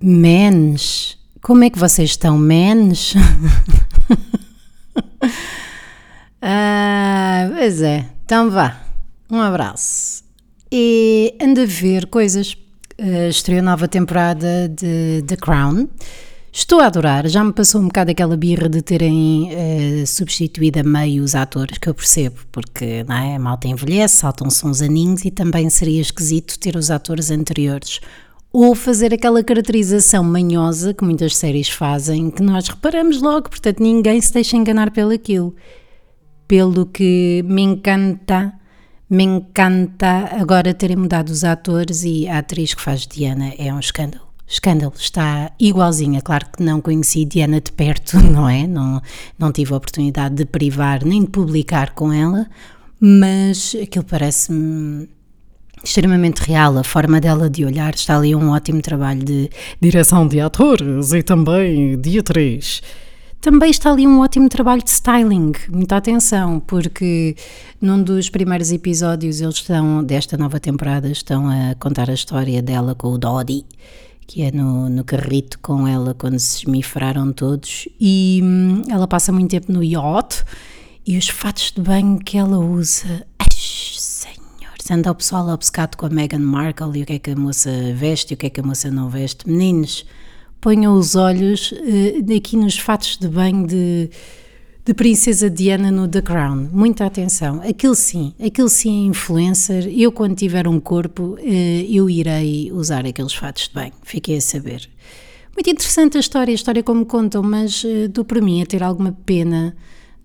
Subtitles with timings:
[0.00, 3.12] Mens, como é que vocês estão, mens?
[6.40, 8.80] ah, pois é, então vá,
[9.30, 10.24] um abraço.
[10.70, 12.56] E anda a ver coisas.
[12.98, 15.88] Uh, estreou nova temporada de The Crown.
[16.54, 20.82] Estou a adorar, já me passou um bocado aquela birra de terem uh, substituído a
[20.82, 23.36] meio os atores, que eu percebo, porque não é?
[23.36, 28.00] a malta envelhece, saltam-se uns aninhos e também seria esquisito ter os atores anteriores.
[28.52, 34.20] Ou fazer aquela caracterização manhosa que muitas séries fazem, que nós reparamos logo, portanto ninguém
[34.20, 35.56] se deixa enganar pelo aquilo.
[36.46, 38.52] Pelo que me encanta,
[39.08, 43.80] me encanta agora terem mudado os atores e a atriz que faz Diana é um
[43.80, 44.31] escândalo.
[44.46, 46.20] Escândalo, está igualzinha.
[46.20, 48.66] Claro que não conheci Diana de perto, não é?
[48.66, 49.00] Não,
[49.38, 52.46] não tive a oportunidade de privar nem de publicar com ela,
[53.00, 55.08] mas aquilo parece-me
[55.82, 56.78] extremamente real.
[56.78, 61.22] A forma dela de olhar está ali um ótimo trabalho de direção de atores e
[61.22, 62.82] também de atriz.
[63.40, 67.34] Também está ali um ótimo trabalho de styling, muita atenção, porque
[67.80, 72.94] num dos primeiros episódios eles estão, desta nova temporada, estão a contar a história dela
[72.94, 73.64] com o Dodie
[74.26, 79.32] que é no, no carrito com ela quando se esmifraram todos, e hum, ela passa
[79.32, 80.44] muito tempo no yacht
[81.06, 83.26] e os fatos de banho que ela usa.
[83.38, 87.30] Ai, senhor, anda o pessoal obcecado com a Meghan Markle e o que é que
[87.30, 89.48] a moça veste e o que é que a moça não veste.
[89.48, 90.06] Meninos,
[90.60, 94.10] ponham os olhos uh, aqui nos fatos de banho de
[94.84, 96.68] de Princesa Diana no The Crown.
[96.72, 97.60] Muita atenção.
[97.62, 99.86] Aquilo sim, aquilo sim é influencer.
[99.86, 103.92] Eu, quando tiver um corpo, eh, eu irei usar aqueles fatos de bem.
[104.02, 104.88] Fiquei a saber.
[105.54, 108.82] Muito interessante a história, a história como contam, mas eh, dou para mim a ter
[108.82, 109.76] alguma pena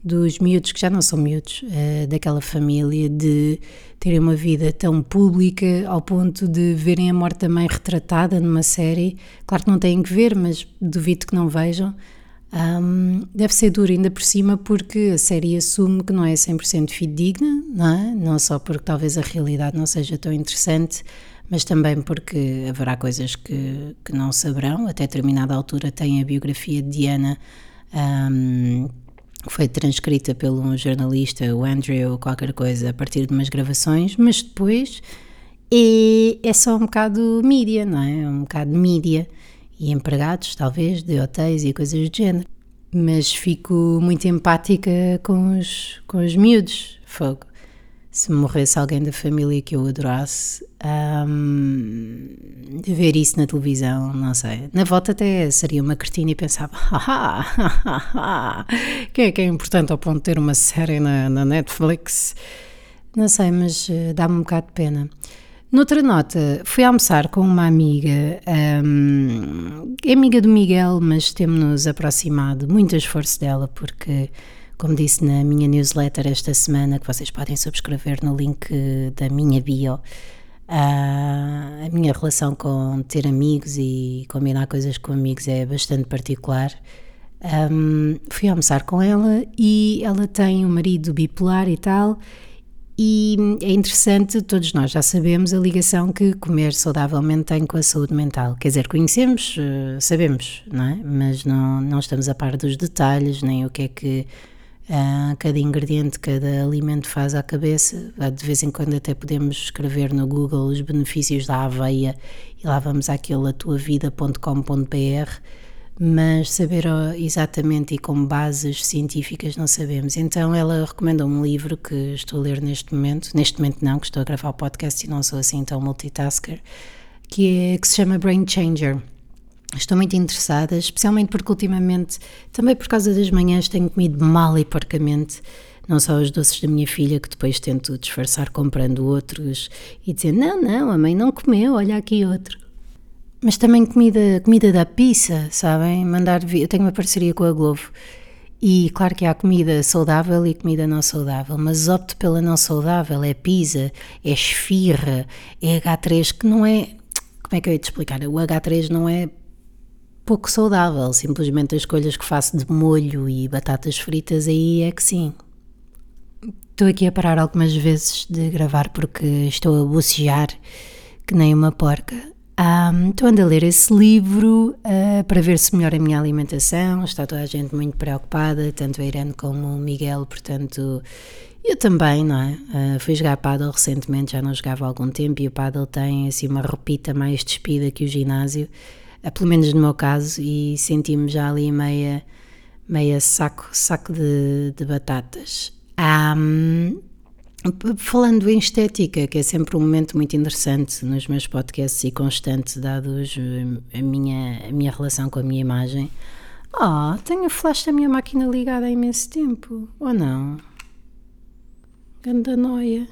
[0.03, 3.59] dos miúdos, que já não são miúdos, eh, daquela família, de
[3.99, 8.63] terem uma vida tão pública ao ponto de verem a morte da mãe retratada numa
[8.63, 9.17] série.
[9.45, 11.93] Claro que não têm que ver, mas duvido que não vejam
[12.57, 16.89] um, deve ser duro ainda por cima porque a série assume que não é 100%
[16.89, 18.15] fidedigna, não é?
[18.15, 21.03] Não só porque talvez a realidade não seja tão interessante,
[21.49, 24.87] mas também porque haverá coisas que, que não saberão.
[24.87, 27.37] Até determinada altura tem a biografia de Diana,
[27.93, 28.89] um,
[29.49, 34.41] foi transcrita pelo um jornalista, o Andrew, qualquer coisa, a partir de umas gravações, mas
[34.41, 35.01] depois
[35.71, 38.27] é, é só um bocado mídia, não é?
[38.27, 39.27] Um bocado mídia
[39.79, 42.45] e empregados, talvez, de hotéis e coisas do género.
[42.93, 44.91] Mas fico muito empática
[45.23, 46.99] com os, com os miúdos.
[47.05, 47.45] Fogo.
[48.09, 50.65] Se morresse alguém da família que eu adorasse,
[51.27, 52.29] um,
[52.83, 54.69] ver isso na televisão, não sei.
[54.73, 58.65] Na volta até seria uma cortina e pensava: haha,
[59.13, 62.35] quem é que é importante ao ponto de ter uma série na, na Netflix?
[63.15, 65.09] Não sei, mas uh, dá-me um bocado de pena.
[65.69, 68.39] Noutra nota, fui almoçar com uma amiga,
[68.83, 69.46] um,
[70.09, 74.29] é amiga do Miguel, mas temos-nos aproximado, muito esforço dela, porque,
[74.77, 78.69] como disse na minha newsletter esta semana, que vocês podem subscrever no link
[79.17, 79.99] da minha bio, uh,
[80.69, 86.71] a minha relação com ter amigos e combinar coisas com amigos é bastante particular.
[87.69, 92.17] Um, fui almoçar com ela e ela tem um marido bipolar e tal,
[92.99, 97.83] e é interessante, todos nós já sabemos a ligação que comer saudavelmente tem com a
[97.83, 98.55] saúde mental.
[98.59, 100.95] Quer dizer, conhecemos, eh, sabemos, não é?
[100.95, 104.27] Mas não, não estamos a par dos detalhes, nem o que é que
[104.89, 108.11] uh, cada ingrediente, cada alimento faz à cabeça.
[108.33, 112.15] De vez em quando até podemos escrever no Google os benefícios da aveia
[112.63, 115.31] e lá vamos àquele atuavida.com.br
[115.99, 116.85] mas saber
[117.17, 120.15] exatamente e com bases científicas não sabemos.
[120.15, 124.05] Então ela recomendou um livro que estou a ler neste momento, neste momento não, que
[124.05, 126.61] estou a gravar o podcast e não sou assim tão multitasker,
[127.27, 128.97] que, é, que se chama Brain Changer.
[129.75, 132.19] Estou muito interessada, especialmente porque ultimamente,
[132.53, 135.41] também por causa das manhãs, tenho comido mal e porcamente
[135.87, 139.69] não só os doces da minha filha, que depois tento disfarçar comprando outros
[140.05, 142.66] e dizer: não, não, a mãe não comeu, olha aqui outro.
[143.41, 146.03] Mas também comida, comida da pizza, sabem?
[146.03, 146.61] Mandar vir.
[146.61, 147.81] Eu tenho uma parceria com a Globo.
[148.59, 153.23] E claro que há comida saudável e comida não saudável, mas opto pela não saudável.
[153.23, 153.91] É pizza,
[154.25, 155.27] é esfirra,
[155.61, 156.89] é H3, que não é.
[157.43, 158.19] Como é que eu ia te explicar?
[158.21, 159.29] O H3 não é
[160.25, 165.01] pouco saudável, simplesmente as escolhas que faço de molho e batatas fritas aí é que
[165.03, 165.33] sim.
[166.71, 170.49] Estou aqui a parar algumas vezes de gravar porque estou a bocejar
[171.25, 172.15] que nem uma porca
[173.09, 177.03] estou a ler esse livro uh, para ver se melhora a minha alimentação.
[177.03, 181.01] Está toda a gente muito preocupada, tanto a Irene como o Miguel, portanto,
[181.69, 182.51] Eu também, não é?
[182.95, 186.25] Uh, fui jogar paddle recentemente, já não jogava há algum tempo e o paddle tem
[186.25, 188.69] assim uma roupita mais despida que o ginásio,
[189.21, 192.23] uh, pelo menos no meu caso, e senti-me já ali meia,
[192.87, 195.73] meia saco, saco de, de batatas.
[195.99, 197.01] Um,
[197.97, 202.79] falando em estética, que é sempre um momento muito interessante nos meus podcasts e constante,
[202.79, 203.35] dados
[203.93, 206.09] a minha, a minha relação com a minha imagem.
[206.73, 210.57] Oh, tenho o flash da minha máquina ligada há imenso tempo, ou não?
[212.21, 213.07] Ganda noia.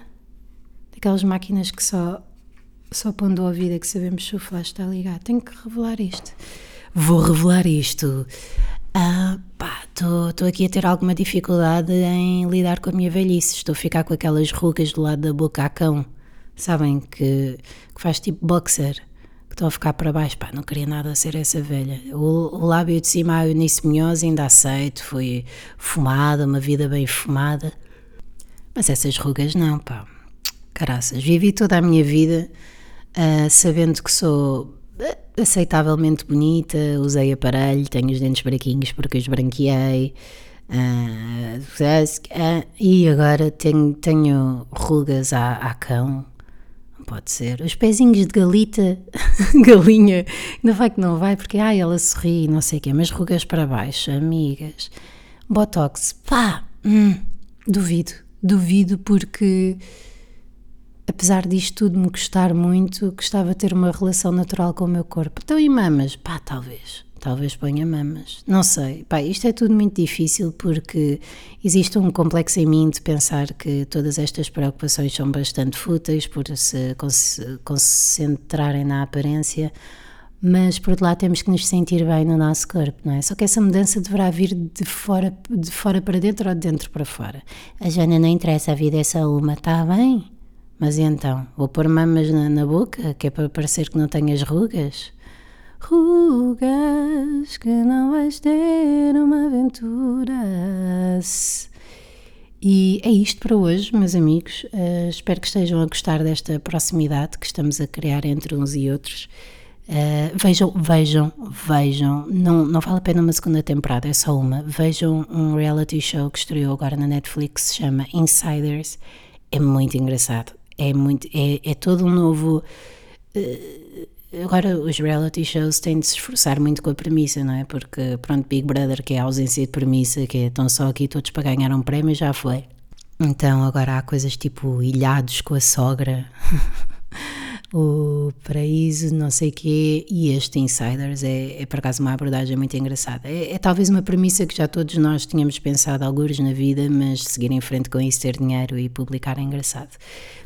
[0.94, 2.22] Daquelas máquinas que só,
[2.92, 5.24] só pondo a ouvido é que sabemos se o flash está ligado.
[5.24, 6.32] Tenho que revelar isto.
[6.94, 8.26] Vou revelar isto.
[8.98, 13.56] Ah, pá, estou aqui a ter alguma dificuldade em lidar com a minha velhice.
[13.56, 16.06] Estou a ficar com aquelas rugas do lado da boca a cão.
[16.56, 17.02] Sabem?
[17.02, 17.58] Que,
[17.94, 18.96] que faz tipo boxer.
[19.50, 20.38] Que estão a ficar para baixo.
[20.38, 22.00] Pá, não queria nada ser essa velha.
[22.16, 25.04] O, o lábio de cima, a Eunice Munhoz, ainda aceito.
[25.04, 25.44] Foi
[25.78, 27.74] fumada, uma vida bem fumada.
[28.74, 30.06] Mas essas rugas não, pá.
[30.74, 32.50] Caraças, vivi toda a minha vida
[33.18, 34.74] uh, sabendo que sou
[35.38, 40.14] aceitavelmente bonita, usei aparelho, tenho os dentes branquinhos porque os branqueei.
[40.68, 46.26] Uh, uh, e agora tenho, tenho rugas à, à cão.
[47.06, 47.62] Pode ser.
[47.62, 48.98] Os pezinhos de galita,
[49.64, 50.26] galinha,
[50.64, 53.46] não vai que não vai, porque ai, ela sorri, não sei o quê, mas rugas
[53.46, 54.90] para baixo, amigas.
[55.48, 57.16] Botox, pá, hum,
[57.68, 59.78] duvido duvido porque
[61.08, 65.04] apesar disto tudo me gostar muito, gostava de ter uma relação natural com o meu
[65.04, 65.42] corpo.
[65.44, 66.16] Então, e mamas?
[66.16, 67.06] Pá, talvez.
[67.20, 68.44] Talvez ponha mamas.
[68.46, 69.04] Não sei.
[69.10, 71.20] Pá, isto é tudo muito difícil porque
[71.64, 76.46] existe um complexo em mim de pensar que todas estas preocupações são bastante fúteis por
[76.56, 76.96] se
[77.64, 79.72] concentrarem na aparência
[80.48, 83.22] mas por outro lado temos que nos sentir bem no nosso corpo, não é?
[83.24, 86.92] Só que essa mudança deverá vir de fora, de fora para dentro ou de dentro
[86.92, 87.42] para fora.
[87.80, 90.35] A Jana não interessa, a vida é só uma, está bem?
[90.78, 94.42] Mas então, vou pôr mamas na, na boca, que é para parecer que não tenhas
[94.42, 95.14] rugas?
[95.80, 100.34] Rugas que não vais ter uma aventura.
[102.62, 104.66] E é isto para hoje, meus amigos.
[104.74, 108.90] Uh, espero que estejam a gostar desta proximidade que estamos a criar entre uns e
[108.90, 109.30] outros.
[109.88, 111.32] Uh, vejam, vejam,
[111.68, 112.26] vejam.
[112.28, 114.64] Não, não vale a pena uma segunda temporada, é só uma.
[114.64, 118.98] Vejam um reality show que estreou agora na Netflix, se chama Insiders.
[119.52, 120.65] É muito engraçado.
[120.78, 122.64] É, muito, é, é todo um novo.
[123.36, 124.08] Uh,
[124.44, 127.64] agora, os reality shows têm de se esforçar muito com a premissa, não é?
[127.64, 131.08] Porque, pronto, Big Brother, que é a ausência de premissa, que é, estão só aqui
[131.08, 132.66] todos para ganhar um prémio, já foi.
[133.20, 136.26] Então, agora há coisas tipo ilhados com a sogra.
[137.78, 142.56] o Paraíso, não sei o quê, e este Insiders é, é por acaso uma abordagem
[142.56, 143.28] muito engraçada.
[143.28, 147.24] É, é, talvez uma premissa que já todos nós tínhamos pensado alguns na vida, mas
[147.24, 149.90] seguir em frente com isso, ter dinheiro e publicar é engraçado.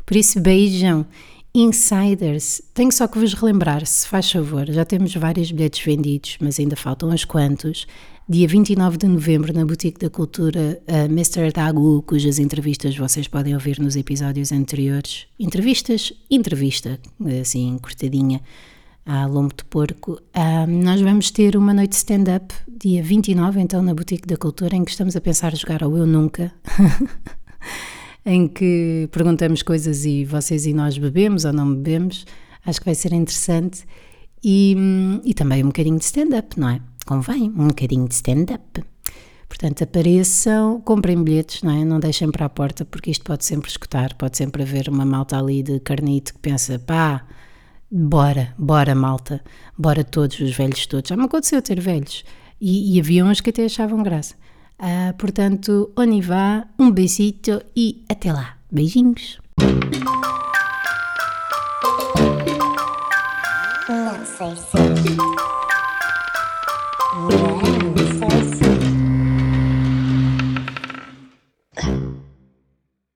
[0.04, 1.06] Por isso, beijam.
[1.54, 6.60] Insiders, tenho só que vos relembrar, se faz favor, já temos vários bilhetes vendidos, mas
[6.60, 7.86] ainda faltam uns quantos
[8.30, 11.50] dia 29 de novembro, na Boutique da Cultura, a Mr.
[11.52, 15.26] Dagu, cujas entrevistas vocês podem ouvir nos episódios anteriores.
[15.36, 17.00] Entrevistas, entrevista,
[17.40, 18.40] assim, cortadinha,
[19.04, 20.20] a lombo de porco.
[20.68, 24.92] Nós vamos ter uma noite stand-up, dia 29, então, na Boutique da Cultura, em que
[24.92, 26.52] estamos a pensar jogar ao Eu Nunca.
[28.24, 32.26] em que perguntamos coisas e vocês e nós bebemos ou não bebemos.
[32.64, 33.84] Acho que vai ser interessante.
[34.42, 34.74] E,
[35.24, 36.80] e também um bocadinho de stand-up, não é?
[37.10, 38.84] convém um bocadinho de stand-up.
[39.48, 41.84] Portanto, apareçam, comprem bilhetes, não é?
[41.84, 45.36] Não deixem para a porta, porque isto pode sempre escutar, pode sempre haver uma malta
[45.36, 47.26] ali de carnito que pensa, pá,
[47.90, 49.42] bora, bora malta,
[49.76, 51.08] bora todos, os velhos todos.
[51.08, 52.24] Já me aconteceu ter velhos.
[52.60, 54.36] E, e havia uns que até achavam graça.
[54.82, 58.56] Ah, portanto, Onivá, um besito e até lá.
[58.72, 59.38] Beijinhos.
[63.88, 64.70] Não sei se.